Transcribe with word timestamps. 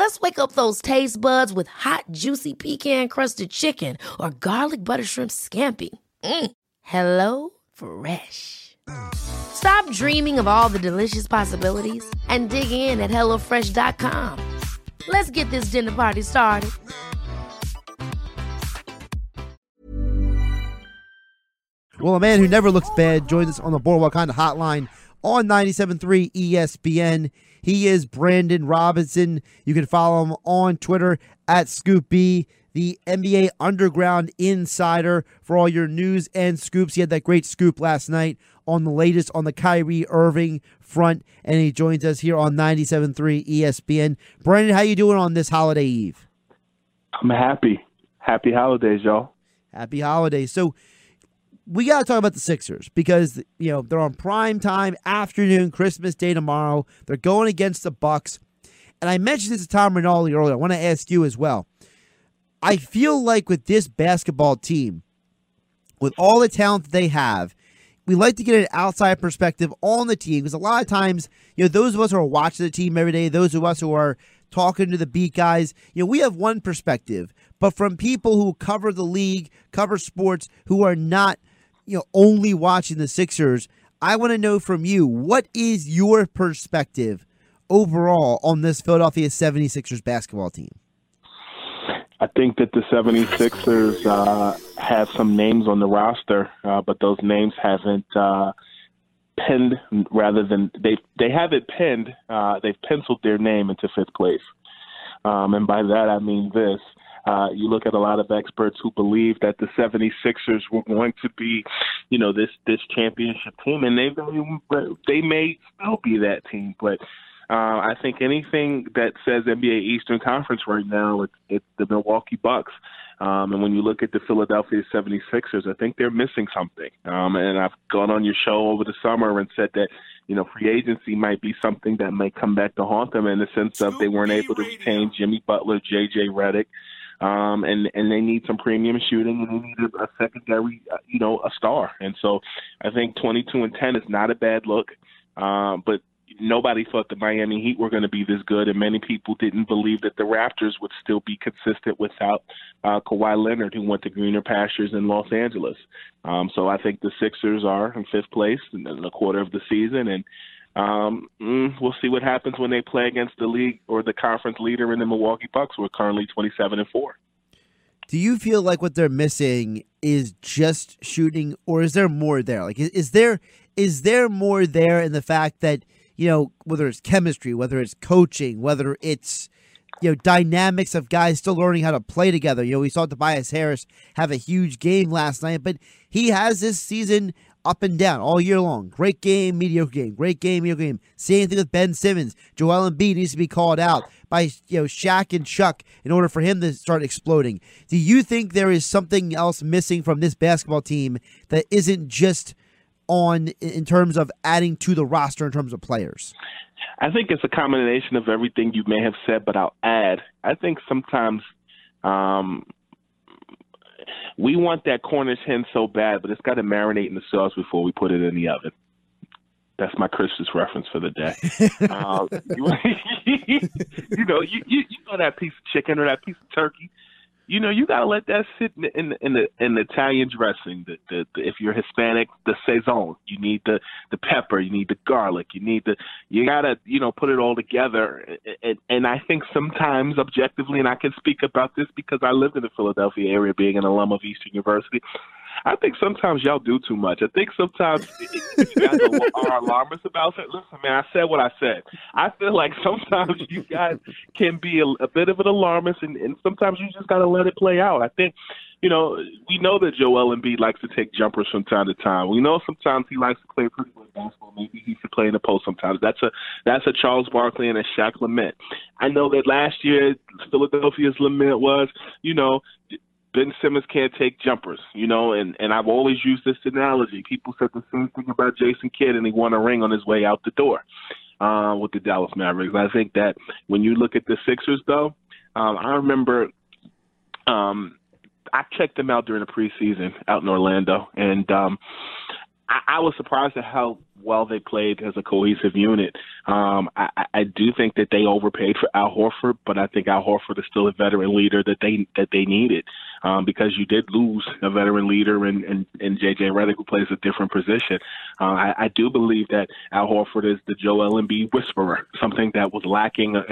Let's 0.00 0.18
wake 0.18 0.38
up 0.38 0.52
those 0.52 0.80
taste 0.80 1.20
buds 1.20 1.52
with 1.52 1.68
hot, 1.68 2.04
juicy 2.10 2.54
pecan 2.54 3.08
crusted 3.08 3.50
chicken 3.50 3.98
or 4.18 4.30
garlic 4.30 4.82
butter 4.82 5.04
shrimp 5.04 5.30
scampi. 5.30 5.90
Mm. 6.24 6.52
Hello 6.80 7.50
Fresh. 7.74 8.78
Stop 9.14 9.92
dreaming 9.92 10.38
of 10.38 10.48
all 10.48 10.70
the 10.70 10.78
delicious 10.78 11.28
possibilities 11.28 12.02
and 12.30 12.48
dig 12.48 12.70
in 12.70 12.98
at 12.98 13.10
HelloFresh.com. 13.10 14.58
Let's 15.06 15.30
get 15.30 15.50
this 15.50 15.66
dinner 15.66 15.92
party 15.92 16.22
started. 16.22 16.70
Well, 22.00 22.14
a 22.14 22.20
man 22.20 22.38
who 22.38 22.48
never 22.48 22.70
looks 22.70 22.88
bad 22.96 23.28
joins 23.28 23.50
us 23.50 23.60
on 23.60 23.72
the 23.72 23.78
Boardwalk 23.78 24.14
Honda 24.14 24.32
Hotline 24.32 24.88
on 25.22 25.46
97.3 25.46 26.32
ESPN. 26.32 27.30
He 27.62 27.86
is 27.86 28.06
Brandon 28.06 28.66
Robinson. 28.66 29.42
You 29.64 29.74
can 29.74 29.86
follow 29.86 30.24
him 30.24 30.36
on 30.44 30.76
Twitter 30.76 31.18
at 31.46 31.68
Scoop 31.68 32.08
B, 32.08 32.46
the 32.72 32.98
NBA 33.06 33.50
Underground 33.58 34.30
Insider 34.38 35.24
for 35.42 35.56
all 35.56 35.68
your 35.68 35.88
news 35.88 36.28
and 36.34 36.58
scoops. 36.58 36.94
He 36.94 37.00
had 37.00 37.10
that 37.10 37.24
great 37.24 37.44
scoop 37.44 37.80
last 37.80 38.08
night 38.08 38.38
on 38.66 38.84
the 38.84 38.90
latest 38.90 39.30
on 39.34 39.44
the 39.44 39.52
Kyrie 39.52 40.06
Irving 40.08 40.60
front, 40.78 41.24
and 41.44 41.56
he 41.56 41.72
joins 41.72 42.04
us 42.04 42.20
here 42.20 42.36
on 42.36 42.54
97.3 42.54 43.46
ESPN. 43.46 44.16
Brandon, 44.42 44.74
how 44.74 44.82
you 44.82 44.96
doing 44.96 45.18
on 45.18 45.34
this 45.34 45.48
holiday 45.48 45.84
eve? 45.84 46.28
I'm 47.20 47.30
happy. 47.30 47.84
Happy 48.18 48.52
holidays, 48.52 49.00
y'all. 49.02 49.32
Happy 49.74 50.00
holidays. 50.00 50.52
So 50.52 50.74
we 51.70 51.84
got 51.84 52.00
to 52.00 52.04
talk 52.04 52.18
about 52.18 52.34
the 52.34 52.40
Sixers 52.40 52.88
because 52.90 53.40
you 53.58 53.70
know 53.70 53.82
they're 53.82 54.00
on 54.00 54.14
prime 54.14 54.58
time 54.58 54.96
afternoon 55.06 55.70
Christmas 55.70 56.14
Day 56.16 56.34
tomorrow. 56.34 56.84
They're 57.06 57.16
going 57.16 57.48
against 57.48 57.84
the 57.84 57.92
Bucks, 57.92 58.40
and 59.00 59.08
I 59.08 59.18
mentioned 59.18 59.54
this 59.54 59.62
to 59.62 59.68
Tom 59.68 59.96
Rinaldi 59.96 60.34
earlier. 60.34 60.52
I 60.52 60.56
want 60.56 60.72
to 60.72 60.78
ask 60.78 61.10
you 61.10 61.24
as 61.24 61.38
well. 61.38 61.66
I 62.60 62.76
feel 62.76 63.22
like 63.22 63.48
with 63.48 63.66
this 63.66 63.86
basketball 63.86 64.56
team, 64.56 65.02
with 66.00 66.12
all 66.18 66.40
the 66.40 66.48
talent 66.48 66.84
that 66.84 66.92
they 66.92 67.08
have, 67.08 67.54
we 68.04 68.16
like 68.16 68.36
to 68.36 68.44
get 68.44 68.60
an 68.60 68.68
outside 68.72 69.20
perspective 69.20 69.72
on 69.80 70.08
the 70.08 70.16
team 70.16 70.40
because 70.40 70.54
a 70.54 70.58
lot 70.58 70.82
of 70.82 70.88
times, 70.88 71.28
you 71.54 71.64
know, 71.64 71.68
those 71.68 71.94
of 71.94 72.00
us 72.00 72.10
who 72.10 72.18
are 72.18 72.24
watching 72.24 72.66
the 72.66 72.70
team 72.70 72.98
every 72.98 73.12
day, 73.12 73.28
those 73.28 73.54
of 73.54 73.62
us 73.62 73.78
who 73.78 73.92
are 73.92 74.18
talking 74.50 74.90
to 74.90 74.96
the 74.96 75.06
beat 75.06 75.34
guys, 75.34 75.72
you 75.94 76.02
know, 76.02 76.06
we 76.06 76.18
have 76.18 76.34
one 76.34 76.60
perspective, 76.60 77.32
but 77.60 77.70
from 77.70 77.96
people 77.96 78.34
who 78.34 78.54
cover 78.54 78.92
the 78.92 79.04
league, 79.04 79.50
cover 79.70 79.96
sports, 79.96 80.48
who 80.66 80.82
are 80.82 80.96
not 80.96 81.38
you 81.90 81.96
know 81.98 82.04
only 82.14 82.54
watching 82.54 82.98
the 82.98 83.08
Sixers, 83.08 83.68
I 84.00 84.14
want 84.16 84.30
to 84.30 84.38
know 84.38 84.60
from 84.60 84.84
you 84.84 85.06
what 85.06 85.48
is 85.52 85.88
your 85.88 86.26
perspective 86.26 87.26
overall 87.68 88.38
on 88.42 88.62
this 88.62 88.80
Philadelphia 88.80 89.28
76ers 89.28 90.02
basketball 90.02 90.50
team? 90.50 90.70
I 92.20 92.28
think 92.36 92.58
that 92.58 92.70
the 92.72 92.82
76ers 92.92 94.06
uh, 94.06 94.56
have 94.80 95.08
some 95.10 95.36
names 95.36 95.66
on 95.66 95.80
the 95.80 95.88
roster, 95.88 96.50
uh, 96.62 96.80
but 96.82 97.00
those 97.00 97.18
names 97.22 97.54
haven't 97.60 98.04
uh, 98.14 98.52
penned 99.38 99.74
rather 100.10 100.46
than 100.46 100.70
they 100.78 100.96
they 101.18 101.30
have 101.30 101.52
it 101.52 101.66
penned. 101.66 102.10
Uh, 102.28 102.60
they've 102.62 102.80
penciled 102.86 103.20
their 103.22 103.38
name 103.38 103.70
into 103.70 103.88
fifth 103.96 104.12
place, 104.14 104.42
um, 105.24 105.54
and 105.54 105.66
by 105.66 105.82
that 105.82 106.08
I 106.08 106.18
mean 106.18 106.50
this: 106.54 106.80
uh, 107.26 107.48
you 107.54 107.68
look 107.68 107.86
at 107.86 107.94
a 107.94 107.98
lot 107.98 108.18
of 108.18 108.30
experts 108.30 108.78
who 108.82 108.90
believe 108.92 109.36
that 109.40 109.56
the 109.58 109.66
76ers 109.78 110.62
were 110.70 110.82
going 110.86 111.12
to 111.22 111.28
be, 111.36 111.64
you 112.08 112.18
know, 112.18 112.32
this 112.32 112.50
this 112.66 112.80
championship 112.94 113.54
team, 113.64 113.84
and 113.84 113.98
they 113.98 114.08
they 115.06 115.20
may 115.20 115.58
still 115.74 115.98
be 116.02 116.18
that 116.18 116.42
team, 116.50 116.74
but. 116.80 116.98
Uh, 117.50 117.80
I 117.80 117.94
think 118.00 118.22
anything 118.22 118.86
that 118.94 119.14
says 119.24 119.42
NBA 119.42 119.82
Eastern 119.82 120.20
Conference 120.20 120.62
right 120.68 120.86
now, 120.86 121.22
it's, 121.22 121.32
it's 121.48 121.64
the 121.78 121.86
Milwaukee 121.90 122.38
Bucks. 122.40 122.70
Um, 123.20 123.52
and 123.52 123.60
when 123.60 123.74
you 123.74 123.82
look 123.82 124.02
at 124.02 124.12
the 124.12 124.20
Philadelphia 124.26 124.82
76ers, 124.94 125.68
I 125.68 125.74
think 125.74 125.96
they're 125.96 126.10
missing 126.12 126.46
something. 126.54 126.90
Um, 127.04 127.34
and 127.36 127.58
I've 127.58 127.74
gone 127.90 128.10
on 128.10 128.24
your 128.24 128.34
show 128.44 128.70
over 128.70 128.84
the 128.84 128.94
summer 129.02 129.38
and 129.40 129.50
said 129.54 129.70
that, 129.74 129.88
you 130.26 130.34
know, 130.34 130.48
free 130.52 130.70
agency 130.70 131.14
might 131.14 131.40
be 131.40 131.54
something 131.60 131.96
that 131.98 132.12
may 132.12 132.30
come 132.30 132.54
back 132.54 132.76
to 132.76 132.84
haunt 132.84 133.12
them 133.12 133.26
in 133.26 133.40
the 133.40 133.48
sense 133.54 133.80
of 133.82 133.98
they 133.98 134.08
weren't 134.08 134.32
able 134.32 134.54
to 134.54 134.62
retain 134.62 135.12
Jimmy 135.16 135.42
Butler, 135.46 135.80
J.J. 135.80 136.28
Redick, 136.28 136.66
um, 137.20 137.64
and 137.64 137.90
and 137.94 138.10
they 138.10 138.20
need 138.20 138.44
some 138.46 138.56
premium 138.56 138.98
shooting, 139.10 139.46
and 139.48 139.62
they 139.62 139.66
need 139.66 139.90
a, 140.00 140.08
secondary, 140.18 140.82
uh, 140.92 140.96
you 141.06 141.18
know, 141.18 141.38
a 141.44 141.50
star. 141.56 141.92
And 142.00 142.16
so, 142.20 142.40
I 142.82 142.90
think 142.90 143.16
22 143.16 143.64
and 143.64 143.74
10 143.74 143.96
is 143.96 144.02
not 144.08 144.30
a 144.30 144.34
bad 144.34 144.66
look, 144.66 144.88
um, 145.36 145.82
but 145.84 146.00
nobody 146.40 146.84
thought 146.90 147.08
the 147.08 147.16
Miami 147.16 147.60
Heat 147.60 147.78
were 147.78 147.90
going 147.90 148.02
to 148.02 148.08
be 148.08 148.24
this 148.24 148.42
good, 148.46 148.68
and 148.68 148.78
many 148.78 148.98
people 148.98 149.34
didn't 149.38 149.68
believe 149.68 150.00
that 150.02 150.16
the 150.16 150.22
Raptors 150.22 150.72
would 150.80 150.92
still 151.02 151.20
be 151.20 151.38
consistent 151.38 152.00
without 152.00 152.42
uh, 152.84 153.00
Kawhi 153.00 153.42
Leonard, 153.42 153.74
who 153.74 153.82
went 153.82 154.02
to 154.02 154.10
greener 154.10 154.42
pastures 154.42 154.92
in 154.92 155.08
Los 155.08 155.30
Angeles. 155.32 155.76
Um, 156.24 156.50
so 156.54 156.68
I 156.68 156.80
think 156.80 157.00
the 157.00 157.12
Sixers 157.20 157.64
are 157.64 157.92
in 157.92 158.04
fifth 158.10 158.30
place 158.32 158.60
in 158.72 158.86
a 158.86 159.10
quarter 159.10 159.40
of 159.40 159.50
the 159.50 159.60
season, 159.68 160.08
and 160.08 160.24
um, 160.80 161.28
mm, 161.40 161.74
we'll 161.80 161.94
see 162.00 162.08
what 162.08 162.22
happens 162.22 162.58
when 162.58 162.70
they 162.70 162.80
play 162.80 163.06
against 163.06 163.34
the 163.38 163.46
league 163.46 163.80
or 163.86 164.02
the 164.02 164.14
conference 164.14 164.56
leader 164.60 164.92
in 164.92 164.98
the 164.98 165.06
Milwaukee 165.06 165.48
Bucks, 165.52 165.74
who 165.76 165.84
are 165.84 165.90
currently 165.90 166.26
twenty-seven 166.32 166.78
and 166.78 166.88
four. 166.88 167.16
Do 168.08 168.18
you 168.18 168.38
feel 168.38 168.62
like 168.62 168.80
what 168.80 168.94
they're 168.94 169.08
missing 169.08 169.84
is 170.00 170.32
just 170.40 170.96
shooting, 171.04 171.54
or 171.66 171.82
is 171.82 171.92
there 171.92 172.08
more 172.08 172.42
there? 172.42 172.64
Like, 172.64 172.78
is, 172.78 172.88
is 172.90 173.10
there 173.10 173.40
is 173.76 174.02
there 174.02 174.28
more 174.28 174.66
there 174.66 175.02
in 175.02 175.12
the 175.12 175.22
fact 175.22 175.60
that 175.60 175.84
you 176.16 176.28
know 176.28 176.52
whether 176.64 176.88
it's 176.88 177.00
chemistry, 177.00 177.52
whether 177.52 177.78
it's 177.78 177.94
coaching, 178.00 178.62
whether 178.62 178.96
it's 179.02 179.50
you 180.00 180.10
know 180.10 180.14
dynamics 180.14 180.94
of 180.94 181.10
guys 181.10 181.38
still 181.38 181.56
learning 181.56 181.84
how 181.84 181.90
to 181.90 182.00
play 182.00 182.30
together. 182.30 182.64
You 182.64 182.72
know, 182.72 182.80
we 182.80 182.88
saw 182.88 183.04
Tobias 183.04 183.50
Harris 183.50 183.86
have 184.14 184.30
a 184.30 184.36
huge 184.36 184.78
game 184.78 185.10
last 185.10 185.42
night, 185.42 185.62
but 185.62 185.76
he 186.08 186.28
has 186.28 186.60
this 186.60 186.80
season 186.80 187.34
up 187.64 187.82
and 187.82 187.98
down 187.98 188.20
all 188.20 188.40
year 188.40 188.60
long. 188.60 188.88
Great 188.88 189.20
game, 189.20 189.58
mediocre 189.58 189.90
game. 189.90 190.14
Great 190.14 190.40
game, 190.40 190.62
mediocre 190.62 190.82
game. 190.82 191.00
Same 191.16 191.48
thing 191.48 191.58
with 191.58 191.72
Ben 191.72 191.94
Simmons. 191.94 192.34
Joel 192.56 192.90
Embiid 192.90 193.16
needs 193.16 193.32
to 193.32 193.36
be 193.36 193.46
called 193.46 193.78
out 193.78 194.04
by 194.28 194.50
you 194.68 194.80
know 194.80 194.84
Shaq 194.84 195.34
and 195.36 195.46
Chuck 195.46 195.82
in 196.04 196.12
order 196.12 196.28
for 196.28 196.40
him 196.40 196.60
to 196.60 196.72
start 196.72 197.02
exploding. 197.02 197.60
Do 197.88 197.96
you 197.96 198.22
think 198.22 198.52
there 198.52 198.70
is 198.70 198.86
something 198.86 199.34
else 199.34 199.62
missing 199.62 200.02
from 200.02 200.20
this 200.20 200.34
basketball 200.34 200.82
team 200.82 201.18
that 201.48 201.66
isn't 201.70 202.08
just 202.08 202.54
on 203.08 203.48
in 203.60 203.84
terms 203.84 204.16
of 204.16 204.30
adding 204.44 204.76
to 204.76 204.94
the 204.94 205.04
roster 205.04 205.46
in 205.46 205.52
terms 205.52 205.72
of 205.72 205.80
players? 205.80 206.32
I 206.98 207.10
think 207.10 207.30
it's 207.30 207.44
a 207.44 207.48
combination 207.48 208.16
of 208.16 208.28
everything 208.28 208.72
you 208.74 208.84
may 208.86 209.02
have 209.02 209.14
said, 209.26 209.44
but 209.44 209.56
I'll 209.56 209.74
add. 209.82 210.20
I 210.44 210.54
think 210.54 210.78
sometimes 210.88 211.42
um, 212.04 212.64
we 214.38 214.56
want 214.56 214.84
that 214.84 215.02
Cornish 215.02 215.38
hen 215.46 215.64
so 215.72 215.86
bad, 215.86 216.22
but 216.22 216.30
it's 216.30 216.40
got 216.42 216.54
to 216.54 216.62
marinate 216.62 217.08
in 217.08 217.14
the 217.14 217.22
sauce 217.30 217.52
before 217.56 217.82
we 217.82 217.92
put 217.92 218.10
it 218.10 218.22
in 218.22 218.34
the 218.34 218.48
oven. 218.48 218.72
That's 219.78 219.96
my 219.98 220.08
Christmas 220.08 220.48
reference 220.54 220.86
for 220.92 221.00
the 221.00 221.10
day. 221.10 221.34
um, 221.88 222.28
you 223.26 224.24
know, 224.26 224.42
you, 224.42 224.62
you 224.66 224.82
you 224.88 224.98
know 225.10 225.16
that 225.18 225.38
piece 225.38 225.52
of 225.52 225.72
chicken 225.72 225.98
or 225.98 226.06
that 226.06 226.22
piece 226.22 226.36
of 226.40 226.54
turkey 226.54 226.90
you 227.50 227.58
know, 227.58 227.68
you 227.68 227.84
gotta 227.84 228.06
let 228.06 228.28
that 228.28 228.44
sit 228.60 228.70
in 228.76 228.82
the 228.82 228.96
in 228.96 229.12
in 229.20 229.32
the, 229.32 229.48
in 229.58 229.74
the 229.74 229.80
Italian 229.80 230.30
dressing. 230.30 230.84
The, 230.86 230.98
the, 231.08 231.26
the 231.34 231.48
if 231.48 231.56
you're 231.58 231.72
Hispanic, 231.72 232.28
the 232.46 232.54
sazon. 232.66 233.16
You 233.26 233.40
need 233.40 233.62
the 233.66 233.80
the 234.12 234.18
pepper. 234.18 234.60
You 234.60 234.70
need 234.70 234.86
the 234.88 234.96
garlic. 235.04 235.48
You 235.52 235.60
need 235.60 235.82
the 235.84 235.96
you 236.28 236.46
gotta 236.46 236.76
you 236.84 237.00
know 237.00 237.10
put 237.10 237.28
it 237.28 237.40
all 237.40 237.56
together. 237.56 238.24
And, 238.62 238.78
and 238.88 239.04
I 239.04 239.20
think 239.26 239.42
sometimes 239.52 240.16
objectively, 240.16 240.78
and 240.78 240.86
I 240.86 240.94
can 240.94 241.12
speak 241.16 241.38
about 241.42 241.74
this 241.74 241.86
because 241.96 242.20
I 242.22 242.30
lived 242.30 242.54
in 242.54 242.62
the 242.62 242.70
Philadelphia 242.76 243.28
area, 243.32 243.52
being 243.52 243.76
an 243.76 243.84
alum 243.84 244.12
of 244.12 244.20
Eastern 244.22 244.52
University. 244.52 245.00
I 245.64 245.76
think 245.76 245.96
sometimes 246.00 246.42
y'all 246.42 246.58
do 246.58 246.78
too 246.86 246.96
much. 246.96 247.20
I 247.22 247.28
think 247.28 247.50
sometimes 247.56 248.06
you 248.20 248.64
guys 248.76 248.98
are 249.34 249.58
alarmist 249.62 250.04
about 250.04 250.38
it. 250.38 250.46
Listen, 250.48 250.78
man, 250.82 250.92
I 250.92 251.04
said 251.12 251.24
what 251.24 251.40
I 251.40 251.50
said. 251.60 251.82
I 252.14 252.30
feel 252.38 252.54
like 252.54 252.72
sometimes 252.82 253.42
you 253.48 253.62
guys 253.64 253.98
can 254.36 254.58
be 254.60 254.80
a, 254.80 254.86
a 255.02 255.08
bit 255.08 255.28
of 255.28 255.40
an 255.40 255.46
alarmist, 255.46 256.02
and, 256.02 256.16
and 256.16 256.36
sometimes 256.42 256.78
you 256.80 256.88
just 256.92 257.08
got 257.08 257.18
to 257.18 257.26
let 257.26 257.46
it 257.46 257.56
play 257.56 257.80
out. 257.80 258.02
I 258.02 258.08
think, 258.08 258.34
you 258.82 258.88
know, 258.88 259.16
we 259.48 259.58
know 259.58 259.78
that 259.78 259.94
Joel 259.94 260.34
Embiid 260.34 260.58
likes 260.58 260.80
to 260.80 260.88
take 260.88 261.12
jumpers 261.12 261.48
from 261.50 261.64
time 261.64 261.86
to 261.86 261.94
time. 261.94 262.30
We 262.30 262.40
know 262.40 262.60
sometimes 262.64 263.06
he 263.10 263.16
likes 263.16 263.40
to 263.40 263.54
play 263.54 263.68
pretty 263.68 263.90
good 263.94 264.12
basketball. 264.14 264.54
Maybe 264.56 264.82
he 264.84 264.96
should 265.00 265.10
play 265.12 265.26
in 265.26 265.32
the 265.32 265.40
post 265.40 265.64
sometimes. 265.64 265.98
That's 266.00 266.22
a 266.22 266.30
that's 266.64 266.86
a 266.86 266.92
Charles 266.92 267.28
Barkley 267.28 267.68
and 267.68 267.76
a 267.76 267.84
Shaq 267.96 268.20
Lament. 268.20 268.54
I 268.98 269.08
know 269.08 269.28
that 269.30 269.46
last 269.46 269.84
year 269.84 270.14
Philadelphia's 270.50 271.14
lament 271.20 271.60
was, 271.60 271.88
you 272.22 272.32
know, 272.32 272.60
Ben 273.32 273.52
Simmons 273.62 273.84
can't 273.92 274.12
take 274.18 274.40
jumpers, 274.40 274.80
you 274.94 275.06
know, 275.06 275.32
and, 275.32 275.56
and 275.60 275.72
I've 275.72 275.86
always 275.86 276.16
used 276.24 276.44
this 276.44 276.56
analogy. 276.64 277.22
People 277.28 277.54
said 277.58 277.68
the 277.72 277.82
same 277.92 278.10
thing 278.16 278.26
about 278.28 278.56
Jason 278.56 278.90
Kidd, 278.96 279.14
and 279.14 279.24
he 279.24 279.32
won 279.32 279.52
a 279.52 279.60
ring 279.60 279.82
on 279.82 279.90
his 279.90 280.04
way 280.04 280.24
out 280.24 280.40
the 280.44 280.50
door 280.52 280.82
uh, 281.40 281.76
with 281.76 281.92
the 281.92 282.00
Dallas 282.00 282.32
Mavericks. 282.34 282.74
I 282.74 282.88
think 282.92 283.12
that 283.12 283.34
when 283.68 283.82
you 283.82 283.94
look 283.94 284.16
at 284.16 284.26
the 284.26 284.36
Sixers, 284.46 284.82
though, 284.86 285.14
um, 285.54 285.78
I 285.78 285.94
remember 285.94 286.48
um, 287.46 287.98
I 288.52 288.62
checked 288.76 288.96
them 288.96 289.10
out 289.10 289.26
during 289.26 289.44
the 289.44 289.52
preseason 289.52 290.12
out 290.28 290.42
in 290.42 290.48
Orlando, 290.48 291.08
and 291.16 291.48
um, 291.50 291.78
I, 292.70 292.96
I 292.96 293.00
was 293.00 293.14
surprised 293.16 293.56
at 293.56 293.64
how 293.64 293.98
well 294.22 294.46
they 294.46 294.60
played 294.60 295.02
as 295.02 295.14
a 295.16 295.22
cohesive 295.22 295.74
unit. 295.74 296.14
Um, 296.46 296.88
I, 296.96 297.08
I 297.34 297.44
do 297.44 297.72
think 297.76 297.94
that 297.96 298.08
they 298.10 298.24
overpaid 298.26 298.76
for 298.78 298.88
Al 298.94 299.14
Horford, 299.14 299.58
but 299.66 299.76
I 299.76 299.88
think 299.88 300.06
Al 300.06 300.22
Horford 300.22 300.58
is 300.58 300.64
still 300.70 300.86
a 300.86 300.92
veteran 300.92 301.36
leader 301.36 301.62
that 301.64 301.78
they 301.80 302.06
that 302.16 302.28
they 302.32 302.44
needed 302.44 302.84
um, 303.22 303.44
because 303.44 303.74
you 303.76 303.86
did 303.86 304.04
lose 304.10 304.48
a 304.62 304.70
veteran 304.70 305.08
leader 305.08 305.46
in, 305.46 305.64
in, 305.64 305.86
in 305.98 306.16
JJ 306.16 306.52
Redick 306.52 306.76
who 306.76 306.84
plays 306.84 307.06
a 307.10 307.16
different 307.16 307.50
position. 307.50 307.98
Uh, 308.40 308.44
I, 308.44 308.74
I 308.78 308.88
do 308.94 309.10
believe 309.10 309.48
that 309.48 309.66
Al 309.92 310.06
Horford 310.06 310.50
is 310.50 310.60
the 310.66 310.74
Joel 310.74 311.20
Embiid 311.20 311.52
whisperer, 311.52 312.06
something 312.20 312.52
that 312.54 312.72
was 312.72 312.84
lacking 312.84 313.36
uh, 313.36 313.42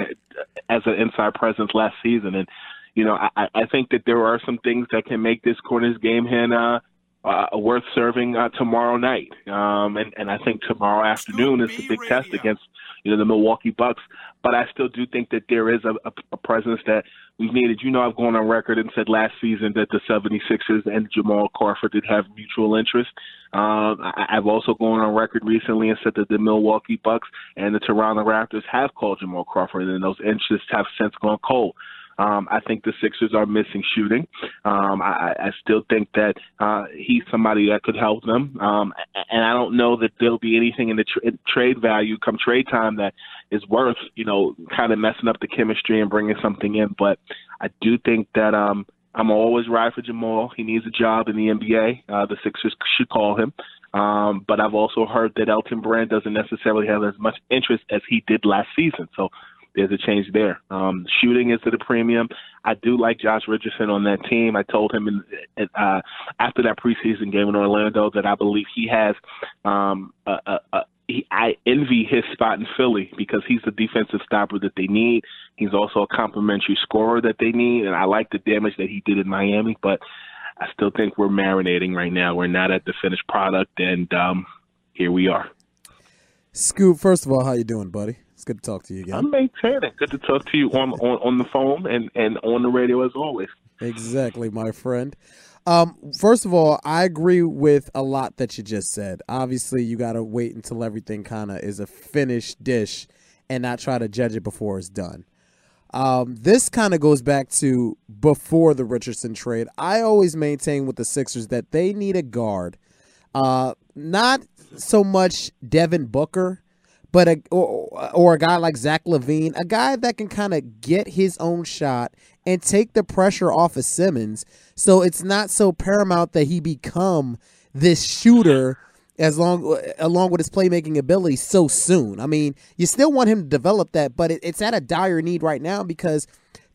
as 0.69 0.81
an 0.85 0.93
inside 0.93 1.33
presence 1.33 1.71
last 1.73 1.95
season, 2.01 2.35
and 2.35 2.47
you 2.95 3.03
know 3.03 3.15
I, 3.15 3.47
I 3.53 3.65
think 3.71 3.89
that 3.89 4.03
there 4.05 4.25
are 4.25 4.39
some 4.45 4.59
things 4.59 4.87
that 4.91 5.05
can 5.05 5.21
make 5.21 5.43
this 5.43 5.57
Cornish 5.67 5.99
game 6.01 6.25
hen. 6.25 6.53
Uh, 6.53 6.79
uh, 7.23 7.47
worth 7.53 7.83
serving 7.93 8.35
uh, 8.35 8.49
tomorrow 8.49 8.97
night. 8.97 9.31
Um, 9.47 9.97
and, 9.97 10.13
and 10.17 10.31
I 10.31 10.37
think 10.37 10.61
tomorrow 10.61 11.05
afternoon 11.05 11.61
is 11.61 11.75
the 11.75 11.87
big 11.87 11.99
test 12.07 12.33
against 12.33 12.61
you 13.03 13.11
know 13.11 13.17
the 13.17 13.25
Milwaukee 13.25 13.71
Bucks. 13.71 14.01
But 14.41 14.55
I 14.55 14.65
still 14.71 14.87
do 14.87 15.05
think 15.05 15.29
that 15.31 15.43
there 15.49 15.73
is 15.73 15.81
a, 15.83 15.95
a, 16.07 16.13
a 16.31 16.37
presence 16.37 16.79
that 16.85 17.03
we've 17.37 17.53
needed. 17.53 17.81
You 17.83 17.91
know, 17.91 18.01
I've 18.01 18.15
gone 18.15 18.35
on 18.35 18.47
record 18.47 18.77
and 18.77 18.89
said 18.95 19.09
last 19.09 19.33
season 19.41 19.73
that 19.75 19.87
the 19.89 19.99
76ers 20.09 20.85
and 20.85 21.09
Jamal 21.13 21.49
Crawford 21.49 21.91
did 21.91 22.05
have 22.07 22.25
mutual 22.35 22.75
interest. 22.75 23.09
Um, 23.51 23.97
I, 24.01 24.27
I've 24.29 24.47
also 24.47 24.75
gone 24.75 25.01
on 25.01 25.13
record 25.13 25.43
recently 25.45 25.89
and 25.89 25.99
said 26.03 26.13
that 26.15 26.29
the 26.29 26.37
Milwaukee 26.37 27.01
Bucks 27.03 27.27
and 27.57 27.75
the 27.75 27.79
Toronto 27.79 28.23
Raptors 28.23 28.63
have 28.71 28.93
called 28.95 29.19
Jamal 29.19 29.43
Crawford, 29.43 29.89
and 29.89 30.01
those 30.01 30.19
interests 30.23 30.67
have 30.71 30.85
since 30.99 31.13
gone 31.21 31.39
cold. 31.43 31.75
Um, 32.19 32.47
I 32.51 32.59
think 32.59 32.83
the 32.83 32.91
Sixers 33.01 33.33
are 33.33 33.45
missing 33.45 33.81
shooting. 33.95 34.27
Um, 34.65 35.01
I, 35.01 35.33
I 35.39 35.49
still 35.61 35.83
think 35.89 36.09
that 36.15 36.33
uh, 36.59 36.83
he's 36.93 37.23
somebody 37.31 37.69
that 37.69 37.83
could 37.83 37.95
help 37.95 38.23
them. 38.25 38.57
Um, 38.59 38.93
and 39.31 39.43
I 39.43 39.53
don't 39.53 39.77
know 39.77 39.97
that 40.01 40.11
there'll 40.19 40.37
be 40.37 40.57
anything 40.57 40.89
in 40.89 40.97
the 40.97 41.05
tra- 41.05 41.31
trade 41.47 41.81
value 41.81 42.17
come 42.17 42.37
trade 42.43 42.67
time 42.69 42.97
that 42.97 43.13
is 43.51 43.65
worth, 43.67 43.97
you 44.15 44.25
know, 44.25 44.53
kind 44.75 44.91
of 44.91 44.99
messing 44.99 45.29
up 45.29 45.37
the 45.39 45.47
chemistry 45.47 46.01
and 46.01 46.09
bringing 46.09 46.35
something 46.41 46.75
in. 46.75 46.93
But 46.99 47.19
I 47.61 47.69
do 47.81 47.97
think 47.97 48.27
that 48.35 48.53
um, 48.53 48.85
I'm 49.15 49.31
always 49.31 49.69
ride 49.69 49.93
for 49.93 50.01
Jamal. 50.01 50.51
He 50.55 50.63
needs 50.63 50.85
a 50.85 50.91
job 50.91 51.29
in 51.29 51.37
the 51.37 51.47
NBA. 51.47 52.03
Uh, 52.09 52.25
the 52.25 52.37
Sixers 52.43 52.75
should 52.97 53.09
call 53.09 53.39
him. 53.39 53.53
Um, 53.93 54.45
but 54.47 54.59
I've 54.59 54.75
also 54.75 55.05
heard 55.05 55.33
that 55.37 55.49
Elton 55.49 55.81
Brand 55.81 56.09
doesn't 56.09 56.33
necessarily 56.33 56.85
have 56.87 57.03
as 57.03 57.15
much 57.17 57.37
interest 57.49 57.83
as 57.89 58.01
he 58.07 58.23
did 58.27 58.45
last 58.45 58.67
season. 58.75 59.07
So 59.15 59.29
there's 59.75 59.91
a 59.91 59.97
change 59.97 60.27
there. 60.33 60.59
Um, 60.69 61.05
shooting 61.21 61.51
is 61.51 61.59
at 61.65 61.73
a 61.73 61.77
premium. 61.77 62.27
I 62.63 62.73
do 62.75 62.97
like 62.99 63.19
Josh 63.19 63.43
Richardson 63.47 63.89
on 63.89 64.03
that 64.03 64.19
team. 64.29 64.55
I 64.55 64.63
told 64.63 64.93
him 64.93 65.07
in, 65.07 65.69
uh, 65.75 66.01
after 66.39 66.63
that 66.63 66.77
preseason 66.77 67.31
game 67.31 67.47
in 67.47 67.55
Orlando 67.55 68.09
that 68.13 68.25
I 68.25 68.35
believe 68.35 68.65
he 68.75 68.87
has 68.91 69.15
um, 69.63 70.13
a, 70.25 70.37
a, 70.45 70.59
a 70.73 70.81
he, 71.07 71.25
I 71.31 71.55
envy 71.65 72.07
his 72.09 72.23
spot 72.33 72.59
in 72.59 72.67
Philly 72.77 73.11
because 73.17 73.41
he's 73.47 73.61
the 73.65 73.71
defensive 73.71 74.19
stopper 74.25 74.59
that 74.59 74.73
they 74.77 74.85
need. 74.85 75.23
He's 75.55 75.73
also 75.73 76.01
a 76.01 76.07
complimentary 76.07 76.77
scorer 76.83 77.19
that 77.21 77.37
they 77.39 77.51
need, 77.51 77.85
and 77.85 77.95
I 77.95 78.03
like 78.03 78.29
the 78.29 78.37
damage 78.37 78.73
that 78.77 78.89
he 78.89 79.01
did 79.05 79.17
in 79.17 79.27
Miami. 79.27 79.75
But 79.81 79.99
I 80.59 80.67
still 80.73 80.91
think 80.95 81.17
we're 81.17 81.27
marinating 81.27 81.95
right 81.95 82.13
now. 82.13 82.35
We're 82.35 82.47
not 82.47 82.71
at 82.71 82.85
the 82.85 82.93
finished 83.01 83.27
product, 83.27 83.79
and 83.79 84.13
um, 84.13 84.45
here 84.93 85.11
we 85.11 85.27
are. 85.27 85.49
Scoop, 86.51 86.99
first 86.99 87.25
of 87.25 87.31
all, 87.31 87.43
how 87.43 87.53
you 87.53 87.63
doing, 87.63 87.89
buddy? 87.89 88.17
It's 88.39 88.45
good 88.45 88.63
to 88.63 88.71
talk 88.71 88.83
to 88.83 88.93
you 88.93 89.01
again. 89.01 89.15
I'm 89.15 89.29
maintaining. 89.31 89.91
Good 89.97 90.11
to 90.11 90.17
talk 90.17 90.45
to 90.45 90.57
you 90.57 90.69
on, 90.69 90.93
on, 90.93 91.19
on 91.21 91.37
the 91.37 91.43
phone 91.43 91.85
and, 91.85 92.09
and 92.15 92.37
on 92.37 92.63
the 92.63 92.69
radio 92.69 93.05
as 93.05 93.11
always. 93.13 93.49
Exactly, 93.81 94.49
my 94.49 94.71
friend. 94.71 95.13
Um, 95.67 95.97
first 96.17 96.45
of 96.45 96.53
all, 96.53 96.79
I 96.85 97.03
agree 97.03 97.41
with 97.41 97.89
a 97.93 98.01
lot 98.01 98.37
that 98.37 98.57
you 98.57 98.63
just 98.63 98.93
said. 98.93 99.21
Obviously, 99.27 99.83
you 99.83 99.97
got 99.97 100.13
to 100.13 100.23
wait 100.23 100.55
until 100.55 100.85
everything 100.85 101.25
kind 101.25 101.51
of 101.51 101.57
is 101.57 101.81
a 101.81 101.85
finished 101.85 102.63
dish 102.63 103.07
and 103.49 103.61
not 103.61 103.79
try 103.79 103.97
to 103.97 104.07
judge 104.07 104.37
it 104.37 104.43
before 104.43 104.79
it's 104.79 104.87
done. 104.87 105.25
Um, 105.93 106.37
this 106.39 106.69
kind 106.69 106.93
of 106.93 107.01
goes 107.01 107.21
back 107.21 107.49
to 107.49 107.97
before 108.21 108.73
the 108.73 108.85
Richardson 108.85 109.33
trade. 109.33 109.67
I 109.77 109.99
always 109.99 110.37
maintain 110.37 110.85
with 110.85 110.95
the 110.95 111.03
Sixers 111.03 111.47
that 111.47 111.71
they 111.71 111.91
need 111.91 112.15
a 112.15 112.21
guard. 112.21 112.77
Uh, 113.35 113.73
not 113.95 114.39
so 114.77 115.03
much 115.03 115.51
Devin 115.67 116.05
Booker 116.05 116.63
but 117.11 117.27
a 117.27 117.41
or, 117.51 118.11
or 118.13 118.33
a 118.33 118.39
guy 118.39 118.57
like 118.57 118.77
Zach 118.77 119.03
LaVine, 119.05 119.53
a 119.59 119.65
guy 119.65 119.95
that 119.95 120.17
can 120.17 120.27
kind 120.27 120.53
of 120.53 120.81
get 120.81 121.09
his 121.09 121.37
own 121.37 121.63
shot 121.63 122.13
and 122.45 122.61
take 122.61 122.93
the 122.93 123.03
pressure 123.03 123.51
off 123.51 123.77
of 123.77 123.85
Simmons, 123.85 124.45
so 124.75 125.01
it's 125.01 125.23
not 125.23 125.49
so 125.49 125.71
paramount 125.71 126.33
that 126.33 126.47
he 126.47 126.59
become 126.59 127.37
this 127.73 128.03
shooter 128.03 128.77
as 129.17 129.37
long 129.37 129.77
along 129.99 130.31
with 130.31 130.39
his 130.39 130.49
playmaking 130.49 130.97
ability 130.97 131.35
so 131.35 131.67
soon. 131.67 132.19
I 132.19 132.25
mean, 132.25 132.55
you 132.77 132.85
still 132.85 133.11
want 133.11 133.29
him 133.29 133.43
to 133.43 133.47
develop 133.47 133.91
that, 133.91 134.15
but 134.15 134.31
it, 134.31 134.39
it's 134.41 134.61
at 134.61 134.73
a 134.73 134.79
dire 134.79 135.21
need 135.21 135.43
right 135.43 135.61
now 135.61 135.83
because 135.83 136.25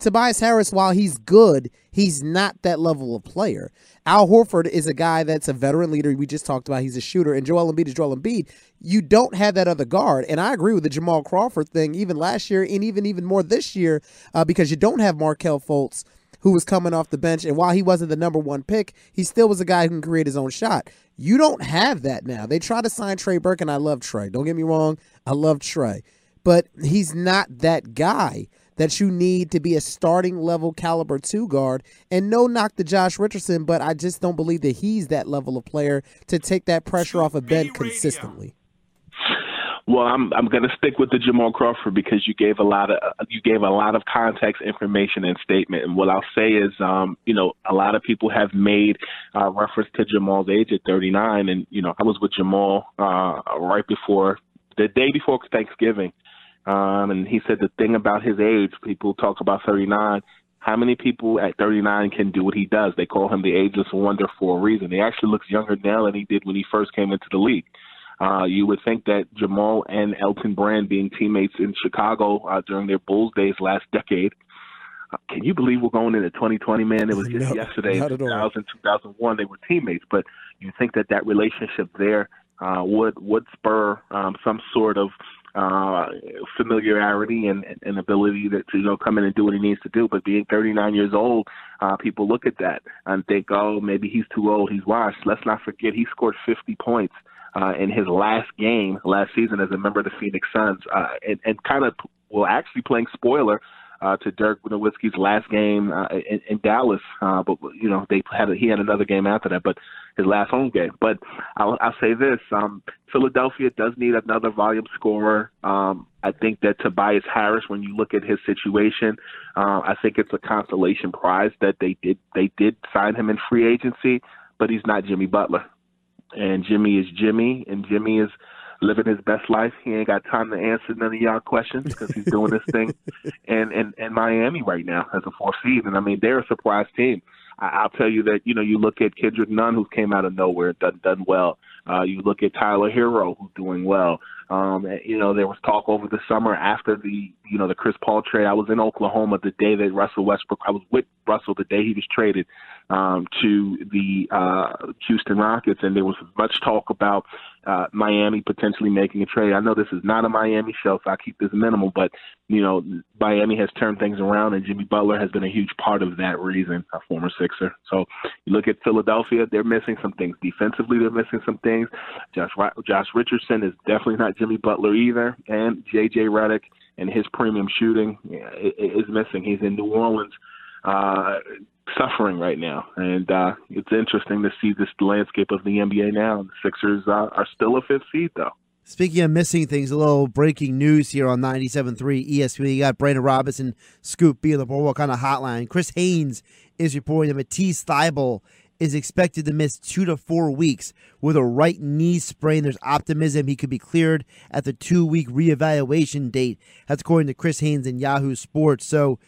Tobias 0.04 0.38
Harris, 0.38 0.70
while 0.70 0.90
he's 0.90 1.16
good, 1.16 1.70
he's 1.90 2.22
not 2.22 2.60
that 2.60 2.78
level 2.78 3.16
of 3.16 3.24
player. 3.24 3.72
Al 4.04 4.28
Horford 4.28 4.68
is 4.68 4.86
a 4.86 4.92
guy 4.92 5.22
that's 5.22 5.48
a 5.48 5.54
veteran 5.54 5.90
leader. 5.90 6.14
We 6.14 6.26
just 6.26 6.44
talked 6.44 6.68
about 6.68 6.82
he's 6.82 6.98
a 6.98 7.00
shooter, 7.00 7.32
and 7.32 7.46
Joel 7.46 7.72
Embiid 7.72 7.88
is 7.88 7.94
Joel 7.94 8.14
Embiid. 8.14 8.50
You 8.82 9.00
don't 9.00 9.34
have 9.34 9.54
that 9.54 9.66
other 9.66 9.86
guard, 9.86 10.26
and 10.26 10.42
I 10.42 10.52
agree 10.52 10.74
with 10.74 10.82
the 10.82 10.90
Jamal 10.90 11.22
Crawford 11.22 11.70
thing, 11.70 11.94
even 11.94 12.18
last 12.18 12.50
year, 12.50 12.62
and 12.62 12.84
even 12.84 13.06
even 13.06 13.24
more 13.24 13.42
this 13.42 13.74
year, 13.74 14.02
uh, 14.34 14.44
because 14.44 14.70
you 14.70 14.76
don't 14.76 14.98
have 14.98 15.16
Markelle 15.16 15.58
Fultz, 15.58 16.04
who 16.40 16.52
was 16.52 16.66
coming 16.66 16.92
off 16.92 17.08
the 17.08 17.16
bench, 17.16 17.46
and 17.46 17.56
while 17.56 17.72
he 17.72 17.82
wasn't 17.82 18.10
the 18.10 18.16
number 18.16 18.38
one 18.38 18.62
pick, 18.62 18.92
he 19.10 19.24
still 19.24 19.48
was 19.48 19.62
a 19.62 19.64
guy 19.64 19.84
who 19.84 19.88
can 19.88 20.02
create 20.02 20.26
his 20.26 20.36
own 20.36 20.50
shot. 20.50 20.90
You 21.16 21.38
don't 21.38 21.62
have 21.62 22.02
that 22.02 22.26
now. 22.26 22.44
They 22.44 22.58
try 22.58 22.82
to 22.82 22.90
sign 22.90 23.16
Trey 23.16 23.38
Burke, 23.38 23.62
and 23.62 23.70
I 23.70 23.76
love 23.76 24.00
Trey. 24.00 24.28
Don't 24.28 24.44
get 24.44 24.54
me 24.54 24.64
wrong, 24.64 24.98
I 25.26 25.32
love 25.32 25.60
Trey, 25.60 26.02
but 26.42 26.66
he's 26.82 27.14
not 27.14 27.46
that 27.60 27.94
guy 27.94 28.48
that 28.76 29.00
you 29.00 29.10
need 29.10 29.50
to 29.52 29.60
be 29.60 29.74
a 29.76 29.80
starting 29.80 30.38
level 30.38 30.72
caliber 30.72 31.18
two 31.18 31.48
guard. 31.48 31.82
And 32.10 32.30
no 32.30 32.46
knock 32.46 32.76
to 32.76 32.84
Josh 32.84 33.18
Richardson, 33.18 33.64
but 33.64 33.80
I 33.80 33.94
just 33.94 34.20
don't 34.20 34.36
believe 34.36 34.62
that 34.62 34.76
he's 34.76 35.08
that 35.08 35.28
level 35.28 35.56
of 35.56 35.64
player 35.64 36.02
to 36.28 36.38
take 36.38 36.66
that 36.66 36.84
pressure 36.84 37.22
off 37.22 37.34
of 37.34 37.46
Ben 37.46 37.70
consistently. 37.70 38.54
Well, 39.86 40.06
I'm 40.06 40.32
I'm 40.32 40.46
going 40.46 40.62
to 40.62 40.74
stick 40.78 40.98
with 40.98 41.10
the 41.10 41.18
Jamal 41.18 41.52
Crawford 41.52 41.92
because 41.92 42.26
you 42.26 42.32
gave 42.32 42.58
a 42.58 42.62
lot 42.62 42.90
of 42.90 42.98
you 43.28 43.42
gave 43.42 43.60
a 43.60 43.68
lot 43.68 43.94
of 43.94 44.02
context, 44.10 44.62
information, 44.62 45.24
and 45.24 45.36
statement. 45.42 45.84
And 45.84 45.94
what 45.94 46.08
I'll 46.08 46.24
say 46.34 46.48
is, 46.48 46.72
um, 46.80 47.18
you 47.26 47.34
know, 47.34 47.52
a 47.70 47.74
lot 47.74 47.94
of 47.94 48.02
people 48.02 48.30
have 48.30 48.54
made 48.54 48.96
uh, 49.34 49.50
reference 49.50 49.90
to 49.96 50.06
Jamal's 50.06 50.48
age 50.48 50.72
at 50.72 50.80
39, 50.86 51.50
and 51.50 51.66
you 51.68 51.82
know, 51.82 51.92
I 52.00 52.02
was 52.02 52.16
with 52.22 52.32
Jamal 52.32 52.86
uh, 52.98 53.42
right 53.60 53.86
before 53.86 54.38
the 54.76 54.88
day 54.88 55.12
before 55.12 55.38
Thanksgiving, 55.52 56.12
um, 56.66 57.10
and 57.10 57.28
he 57.28 57.40
said 57.46 57.58
the 57.60 57.70
thing 57.78 57.94
about 57.94 58.22
his 58.22 58.40
age, 58.40 58.72
people 58.82 59.14
talk 59.14 59.40
about 59.40 59.60
39. 59.66 60.22
How 60.58 60.76
many 60.76 60.96
people 60.96 61.38
at 61.38 61.58
39 61.58 62.10
can 62.10 62.30
do 62.30 62.42
what 62.42 62.54
he 62.54 62.64
does? 62.64 62.94
They 62.96 63.04
call 63.04 63.32
him 63.32 63.42
the 63.42 63.54
ageless 63.54 63.88
wonder 63.92 64.26
for 64.38 64.58
a 64.58 64.62
reason. 64.62 64.90
He 64.90 65.00
actually 65.00 65.30
looks 65.30 65.50
younger 65.50 65.76
now 65.84 66.06
than 66.06 66.14
he 66.14 66.24
did 66.24 66.44
when 66.46 66.56
he 66.56 66.64
first 66.70 66.94
came 66.94 67.12
into 67.12 67.26
the 67.30 67.36
league. 67.36 67.66
Uh, 68.20 68.44
you 68.44 68.66
would 68.66 68.78
think 68.84 69.04
that 69.04 69.26
Jamal 69.34 69.84
and 69.88 70.14
Elton 70.22 70.54
Brand 70.54 70.88
being 70.88 71.10
teammates 71.18 71.54
in 71.58 71.74
Chicago 71.82 72.38
uh, 72.48 72.62
during 72.66 72.86
their 72.86 72.98
Bulls 72.98 73.32
days 73.36 73.54
last 73.60 73.84
decade. 73.92 74.32
Uh, 75.12 75.18
can 75.28 75.44
you 75.44 75.52
believe 75.52 75.82
we're 75.82 75.90
going 75.90 76.14
into 76.14 76.30
2020, 76.30 76.84
man? 76.84 77.10
It 77.10 77.16
was 77.16 77.28
just 77.28 77.50
No, 77.50 77.54
yesterday, 77.54 77.98
not 77.98 78.12
at 78.12 78.22
all. 78.22 78.28
2000, 78.28 78.64
2001, 78.82 79.36
they 79.36 79.44
were 79.44 79.58
teammates. 79.68 80.04
But 80.10 80.24
you 80.60 80.72
think 80.78 80.94
that 80.94 81.06
that 81.10 81.26
relationship 81.26 81.90
there 81.98 82.30
uh, 82.60 82.82
would 82.84 83.18
would 83.18 83.44
spur 83.52 84.00
um, 84.10 84.36
some 84.44 84.60
sort 84.72 84.96
of 84.96 85.10
uh, 85.54 86.06
familiarity 86.56 87.46
and, 87.46 87.64
and 87.82 87.98
ability 87.98 88.48
to, 88.48 88.62
to 88.62 88.78
you 88.78 88.82
know 88.82 88.96
come 88.96 89.18
in 89.18 89.24
and 89.24 89.34
do 89.34 89.44
what 89.44 89.54
he 89.54 89.60
needs 89.60 89.80
to 89.82 89.88
do. 89.90 90.08
But 90.10 90.24
being 90.24 90.44
39 90.50 90.94
years 90.94 91.12
old, 91.14 91.46
uh, 91.80 91.96
people 91.96 92.26
look 92.28 92.46
at 92.46 92.58
that 92.58 92.82
and 93.06 93.24
think, 93.26 93.46
oh, 93.50 93.80
maybe 93.80 94.08
he's 94.08 94.24
too 94.34 94.52
old, 94.52 94.70
he's 94.70 94.86
washed. 94.86 95.18
Let's 95.24 95.44
not 95.46 95.62
forget 95.62 95.94
he 95.94 96.06
scored 96.10 96.34
50 96.46 96.76
points 96.82 97.14
uh, 97.54 97.74
in 97.78 97.90
his 97.90 98.06
last 98.06 98.48
game 98.58 98.98
last 99.04 99.30
season 99.34 99.60
as 99.60 99.70
a 99.70 99.78
member 99.78 100.00
of 100.00 100.04
the 100.04 100.10
Phoenix 100.18 100.48
Suns, 100.52 100.80
uh, 100.94 101.06
and, 101.26 101.38
and 101.44 101.62
kind 101.62 101.84
of 101.84 101.94
well, 102.30 102.46
actually 102.46 102.82
playing 102.82 103.06
spoiler. 103.12 103.60
Uh, 104.04 104.18
to 104.18 104.30
Dirk 104.32 104.62
Nowitzki's 104.64 105.16
last 105.16 105.48
game 105.48 105.90
uh, 105.90 106.08
in, 106.08 106.38
in 106.50 106.58
Dallas, 106.58 107.00
uh, 107.22 107.42
but 107.42 107.56
you 107.80 107.88
know 107.88 108.04
they 108.10 108.20
had 108.30 108.50
a, 108.50 108.54
he 108.54 108.68
had 108.68 108.78
another 108.78 109.06
game 109.06 109.26
after 109.26 109.48
that, 109.48 109.62
but 109.62 109.78
his 110.18 110.26
last 110.26 110.50
home 110.50 110.68
game. 110.68 110.90
But 111.00 111.16
I'll, 111.56 111.78
I'll 111.80 111.94
say 112.02 112.12
this: 112.12 112.38
um, 112.52 112.82
Philadelphia 113.10 113.70
does 113.70 113.92
need 113.96 114.14
another 114.14 114.50
volume 114.50 114.84
scorer. 114.94 115.50
Um, 115.62 116.06
I 116.22 116.32
think 116.32 116.60
that 116.60 116.80
Tobias 116.80 117.24
Harris, 117.32 117.64
when 117.68 117.82
you 117.82 117.96
look 117.96 118.12
at 118.12 118.22
his 118.22 118.38
situation, 118.44 119.16
uh, 119.56 119.80
I 119.80 119.94
think 120.02 120.18
it's 120.18 120.32
a 120.34 120.38
consolation 120.38 121.10
prize 121.10 121.52
that 121.62 121.76
they 121.80 121.96
did 122.02 122.18
they 122.34 122.50
did 122.58 122.76
sign 122.92 123.14
him 123.14 123.30
in 123.30 123.38
free 123.48 123.72
agency, 123.72 124.20
but 124.58 124.68
he's 124.68 124.84
not 124.86 125.06
Jimmy 125.06 125.26
Butler, 125.26 125.64
and 126.32 126.62
Jimmy 126.62 126.98
is 126.98 127.06
Jimmy, 127.16 127.64
and 127.68 127.86
Jimmy 127.88 128.18
is 128.18 128.28
living 128.84 129.06
his 129.06 129.20
best 129.24 129.48
life. 129.50 129.72
He 129.82 129.94
ain't 129.94 130.06
got 130.06 130.24
time 130.24 130.50
to 130.50 130.56
answer 130.56 130.94
none 130.94 131.14
of 131.14 131.20
y'all 131.20 131.40
questions 131.40 131.84
because 131.84 132.12
he's 132.12 132.24
doing 132.26 132.50
this 132.50 132.62
thing 132.70 132.94
in, 133.44 133.72
in 133.72 133.94
in 133.98 134.12
Miami 134.12 134.62
right 134.62 134.84
now 134.84 135.06
as 135.14 135.22
a 135.26 135.30
fourth 135.32 135.56
seed, 135.62 135.84
and 135.84 135.96
I 135.96 136.00
mean 136.00 136.18
they're 136.20 136.40
a 136.40 136.46
surprise 136.46 136.86
team. 136.96 137.22
I, 137.58 137.66
I'll 137.68 137.90
tell 137.90 138.08
you 138.08 138.22
that 138.24 138.40
you 138.44 138.54
know 138.54 138.62
you 138.62 138.78
look 138.78 139.00
at 139.00 139.16
Kendrick 139.16 139.50
Nunn 139.50 139.74
who 139.74 139.86
came 139.94 140.12
out 140.12 140.24
of 140.24 140.34
nowhere, 140.34 140.74
done 140.74 141.00
done 141.02 141.24
well. 141.26 141.58
Uh, 141.88 142.02
you 142.02 142.22
look 142.22 142.42
at 142.42 142.54
Tyler 142.54 142.90
Herro 142.90 143.36
who's 143.38 143.50
doing 143.56 143.84
well. 143.84 144.18
Um, 144.50 144.86
you 145.04 145.18
know 145.18 145.34
there 145.34 145.46
was 145.46 145.56
talk 145.64 145.88
over 145.88 146.06
the 146.06 146.18
summer 146.28 146.54
after 146.54 146.96
the 146.96 147.32
you 147.50 147.58
know 147.58 147.66
the 147.66 147.74
Chris 147.74 147.94
Paul 148.04 148.22
trade. 148.22 148.46
I 148.46 148.52
was 148.52 148.68
in 148.70 148.78
Oklahoma 148.78 149.38
the 149.42 149.52
day 149.52 149.74
that 149.74 149.92
Russell 149.92 150.24
Westbrook. 150.24 150.60
I 150.66 150.70
was 150.70 150.82
with 150.90 151.06
Russell 151.26 151.54
the 151.54 151.64
day 151.64 151.82
he 151.82 151.94
was 151.94 152.06
traded 152.10 152.46
um, 152.90 153.26
to 153.42 153.78
the 153.90 154.28
uh, 154.30 154.92
Houston 155.08 155.38
Rockets, 155.38 155.80
and 155.82 155.96
there 155.96 156.04
was 156.04 156.16
much 156.36 156.54
talk 156.62 156.90
about 156.90 157.24
uh, 157.66 157.86
Miami 157.92 158.42
potentially 158.42 158.90
making 158.90 159.22
a 159.22 159.26
trade. 159.26 159.54
I 159.54 159.60
know 159.60 159.74
this 159.74 159.86
is 159.92 160.02
not 160.04 160.24
a 160.26 160.28
Miami 160.28 160.74
show, 160.82 161.00
so 161.02 161.10
I 161.10 161.16
keep 161.16 161.38
this 161.38 161.50
minimal, 161.52 161.90
but 161.94 162.10
you 162.48 162.60
know 162.60 162.82
Miami 163.18 163.56
has 163.56 163.70
turned 163.78 163.98
things 163.98 164.20
around, 164.20 164.52
and 164.52 164.64
Jimmy 164.66 164.84
Butler 164.84 165.18
has 165.18 165.30
been 165.30 165.44
a 165.44 165.50
huge 165.50 165.70
part 165.82 166.02
of 166.02 166.18
that 166.18 166.38
reason. 166.38 166.84
A 166.92 166.98
former 167.08 167.30
Sixer. 167.40 167.74
So 167.90 168.04
you 168.44 168.52
look 168.52 168.68
at 168.68 168.76
Philadelphia; 168.84 169.46
they're 169.50 169.64
missing 169.64 169.96
some 170.02 170.12
things 170.12 170.36
defensively. 170.42 170.98
They're 170.98 171.10
missing 171.10 171.40
some 171.46 171.58
things. 171.58 171.73
Josh 172.34 172.50
Josh 172.86 173.06
Richardson 173.14 173.62
is 173.62 173.72
definitely 173.86 174.16
not 174.16 174.36
Jimmy 174.36 174.56
Butler 174.56 174.94
either, 174.94 175.36
and 175.48 175.84
J.J. 175.90 176.20
Redick 176.20 176.62
and 176.98 177.10
his 177.10 177.24
premium 177.32 177.66
shooting 177.78 178.18
is 178.78 179.08
missing. 179.08 179.44
He's 179.44 179.60
in 179.60 179.76
New 179.76 179.92
Orleans. 179.92 180.32
Uh, 180.84 181.38
suffering 181.98 182.38
right 182.38 182.58
now, 182.58 182.84
and 182.96 183.30
uh, 183.30 183.52
it's 183.70 183.88
interesting 183.90 184.42
to 184.42 184.50
see 184.60 184.72
this 184.78 184.88
landscape 185.00 185.50
of 185.50 185.64
the 185.64 185.78
NBA 185.78 186.12
now. 186.12 186.42
The 186.42 186.50
Sixers 186.62 187.04
uh, 187.06 187.28
are 187.32 187.46
still 187.54 187.76
a 187.76 187.82
fifth 187.82 188.02
seed, 188.12 188.30
though. 188.36 188.50
Speaking 188.86 189.22
of 189.22 189.30
missing 189.30 189.66
things, 189.66 189.90
a 189.90 189.96
little 189.96 190.28
breaking 190.28 190.76
news 190.76 191.10
here 191.10 191.26
on 191.26 191.40
97.3 191.40 191.96
ESPN. 192.30 192.74
You 192.74 192.80
got 192.80 192.98
Brandon 192.98 193.24
Robinson, 193.24 193.74
Scoop 194.02 194.42
B 194.42 194.52
on 194.52 194.58
the 194.58 194.66
Boardwalk 194.66 194.98
Honda 194.98 195.16
hotline. 195.16 195.68
Chris 195.70 195.90
Haynes 195.96 196.42
is 196.78 196.94
reporting 196.94 197.30
that 197.30 197.36
Matisse 197.36 197.82
Thybulle 197.82 198.40
is 198.80 198.94
expected 198.94 199.44
to 199.46 199.52
miss 199.52 199.78
two 199.78 200.04
to 200.04 200.16
four 200.16 200.50
weeks 200.50 200.92
with 201.20 201.36
a 201.36 201.44
right 201.44 201.80
knee 201.80 202.18
sprain. 202.18 202.64
There's 202.64 202.76
optimism 202.82 203.46
he 203.46 203.56
could 203.56 203.70
be 203.70 203.78
cleared 203.78 204.24
at 204.50 204.64
the 204.64 204.72
two 204.72 205.06
week 205.06 205.28
reevaluation 205.28 206.30
date. 206.30 206.58
That's 206.88 207.00
according 207.00 207.28
to 207.28 207.34
Chris 207.34 207.60
Haynes 207.60 207.86
in 207.86 207.98
Yahoo 207.98 208.34
Sports. 208.34 208.84
So, 208.86 209.18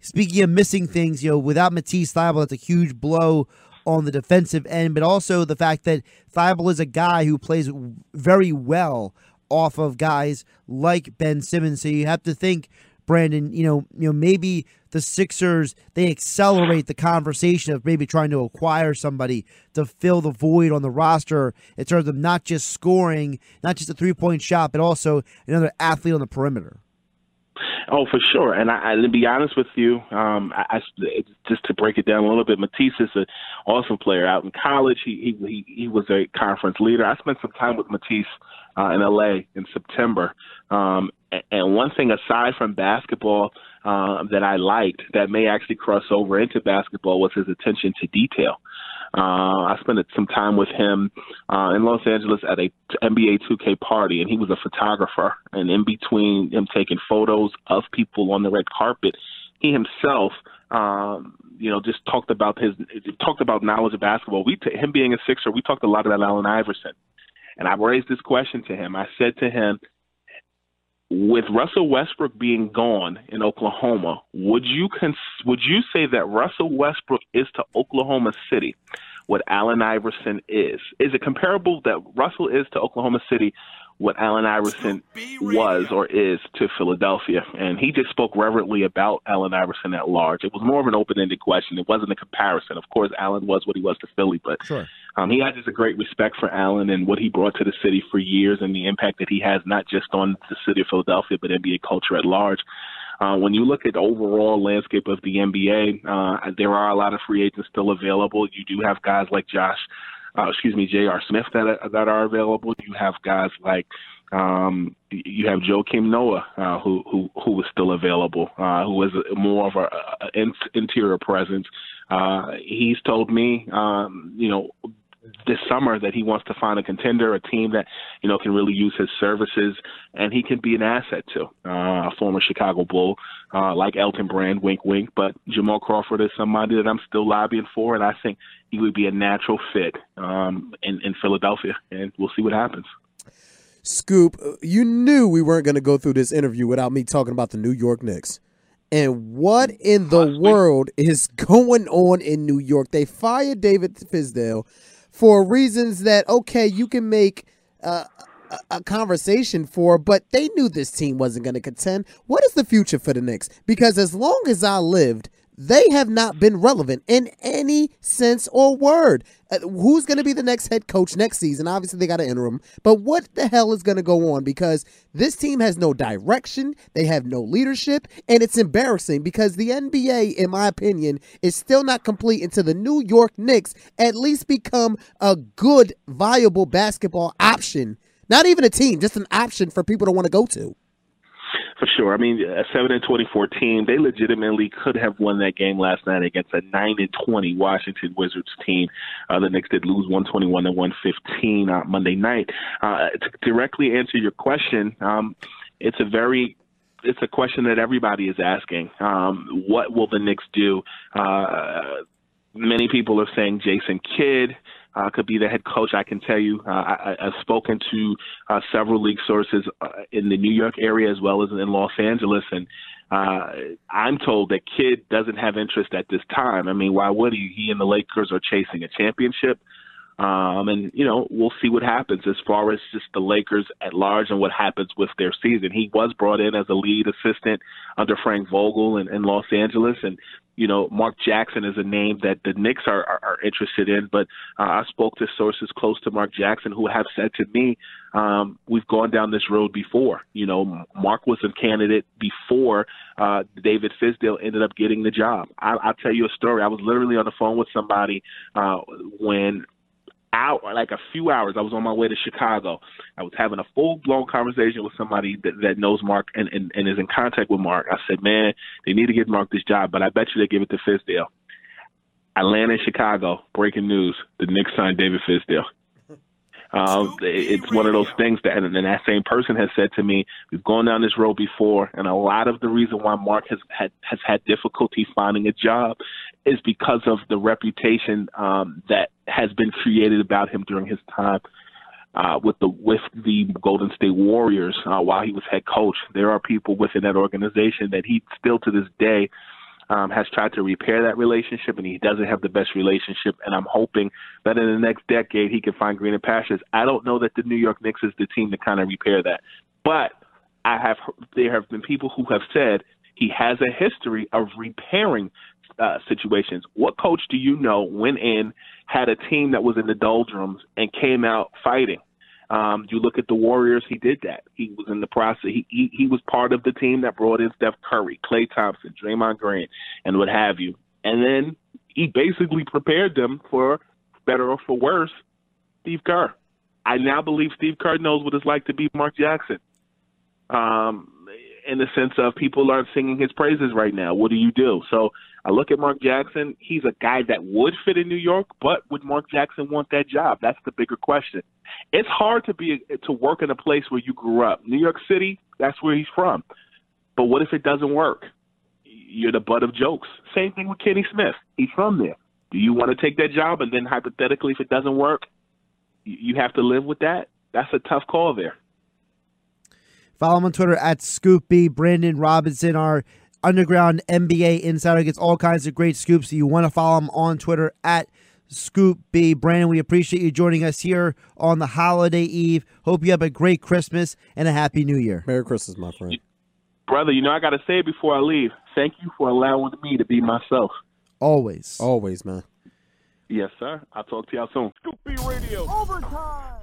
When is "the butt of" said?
359.32-359.74